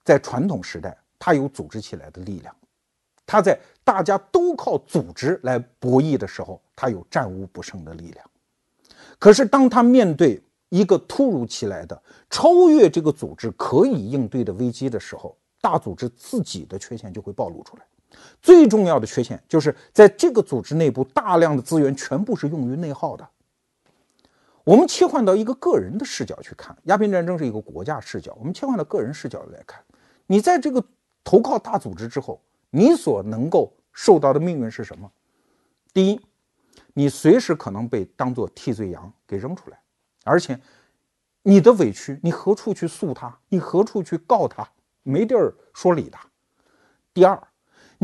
[0.05, 2.55] 在传统时代它有组织起来的力量，
[3.27, 8.25] 它在大家都靠组织来博弈的时候，它有战无不胜的力量。
[9.19, 12.01] 可是当它面对一个突如其来的、
[12.31, 17.83] 超越这个组织可以应对的危机的时候，大组织自己的缺陷就会暴露出来。
[18.41, 23.29] 最重要的缺陷就是在这个组织内部，大量的资源全部是用于内耗的。
[24.65, 28.37] 我们切换到一个个人的视角去看，鸦片战争是一个国家视角。
[28.39, 29.83] 我们切换到个人视角来看，
[30.27, 30.85] 你在这个
[31.25, 32.41] 投靠大组织之后，
[32.71, 35.11] 你所能够受到的命运是什么？
[35.93, 36.21] 第一，
[36.95, 39.81] 你随时可能被当做替罪羊给扔出来，
[40.25, 40.59] 而且
[41.43, 43.37] 你的委屈，你何处去诉他？
[43.49, 44.69] 你何处去告他？
[45.03, 46.19] 没地儿说理的。
[47.13, 47.43] 第二。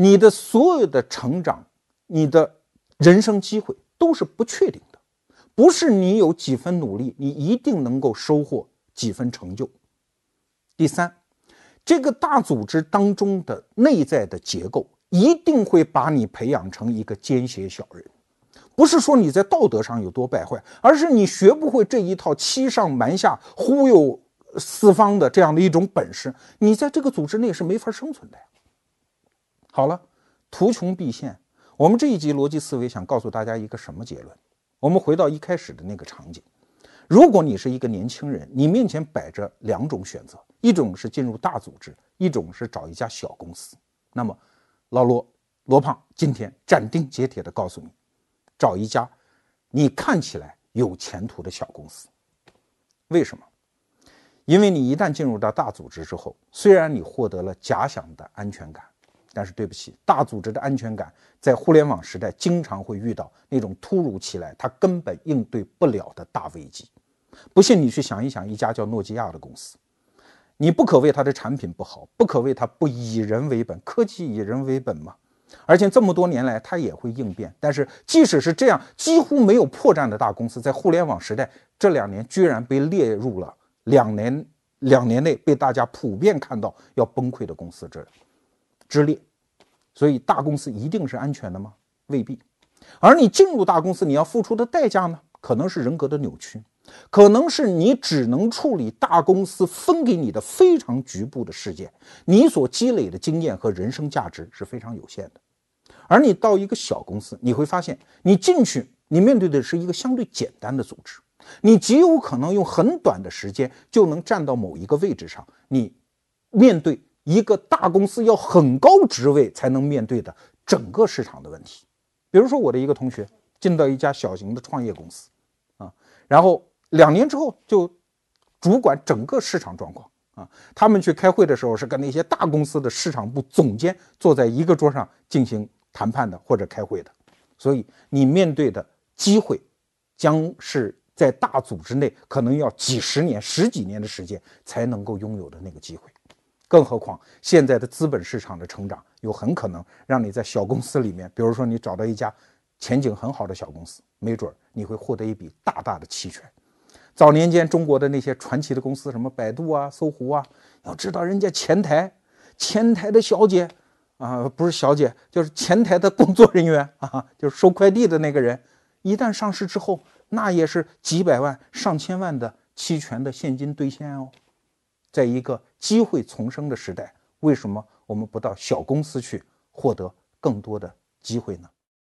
[0.01, 1.61] 你的所有的成长，
[2.07, 2.49] 你的
[2.99, 4.99] 人生机会都是不确定的，
[5.53, 9.69] 不是你有几分努力，你一定能够收获几分成就。
[10.77, 11.13] 第三，
[11.83, 18.01] 这个大组织当中的内在的结构一定会把你培养成一个奸邪小人，
[18.75, 24.17] 不是说你在道德上有多败坏，而是你学不会这一套欺上瞒下、忽悠
[24.57, 28.43] 四方的这样的一种本事，你在这个组织内是没法生存的呀。
[29.71, 30.01] 好了，
[30.49, 31.39] 图穷匕现。
[31.77, 34.35] 我们这一集逻辑思维想告诉大家一个什么结论？
[34.79, 36.41] 我们回到一开始的那个场景：
[37.07, 43.77] 如果你是一个年轻人，你面前摆着两种选择，一种是进入大组织，一种是找一家小公司。
[44.11, 44.35] 那么，
[44.89, 45.25] 老罗
[45.65, 47.89] 罗胖今天斩钉截铁地告诉你，
[48.57, 49.07] 找一家
[49.69, 52.07] 你看起来有前途的小公司。
[53.09, 53.43] 为什么？
[54.45, 58.83] 因为你一旦进入到大组织之后，虽然你获得了假想的安全感。
[59.33, 66.89] 但是对不起，大组织的安全感在互联网时代经常会遇到那种突如其来，它根本应对不了的大危机。
[67.53, 69.77] 不信你去想一想，一家叫诺基亚的公司，
[70.57, 75.15] 你不可谓它的产品不好，不可谓它不以人为本，科技以人为本嘛。
[75.65, 77.53] 而且这么多年来，它也会应变。
[77.59, 83.51] 但是即使是这样几乎没有破绽的大公司，在互联网时代这两年居然被列入了
[83.85, 84.45] 两年
[84.79, 87.99] 两年内被大家普遍看到要崩溃的公司这
[88.89, 89.17] 之列。
[89.95, 91.73] 所以大公司一定是安全的吗？
[92.07, 92.39] 未必。
[92.99, 95.19] 而你进入大公司，你要付出的代价呢？
[95.41, 96.61] 可能是人格的扭曲，
[97.09, 101.91] 可能是你只能处理大公司分给你的非常局部的事件，
[102.25, 105.39] 你所积累的经验和人生价值是非常有限的。
[106.07, 111.19] 而你到一个小公司，你会发现，你进去，你面对的是一个相对简单的组织，
[111.61, 115.93] 你极有可能用很短的时间就能站到某一个位置上，你
[116.51, 117.01] 面对。
[117.29, 121.85] 一个大公司要很高职位才能面对的整个市场的问题，
[122.31, 125.29] 比如说我的一个同学进到一家小型的创业公司，
[125.77, 125.93] 啊，
[126.27, 127.87] 然后两年之后就
[128.59, 130.49] 主管整个市场状况啊。
[130.73, 137.11] 他们去开会的时候是跟那些大公司的市场部总监坐在一个桌上进行谈判的或者开会的，
[137.59, 138.83] 所以你面对的
[139.15, 139.61] 机会
[140.17, 146.09] 将是在大组织内可能要几十年、十几年的时间才能够拥有的那个机会。
[146.69, 152.33] 更何况现在的资本市场的成长，有很可能让你在小公司里面，比如说你找到一家
[152.77, 156.43] 前景很好的小公司，没准你会获得一笔大大的期权。
[157.15, 160.45] 早年间中国的那些传奇的公司，什么百度啊、搜狐啊，
[160.83, 162.09] 要知道人家前台，
[162.55, 163.67] 前台的小姐
[164.17, 168.61] 啊，不是小姐，就是前台的工作人员啊，就是收快递的那个人，
[169.01, 174.29] 一旦上市之后，那也是几百万、上千万的期权的现金兑现哦。
[175.11, 181.69] 在一个机会丛生的时代，为什么我们不到小公司去获得更多的机会呢？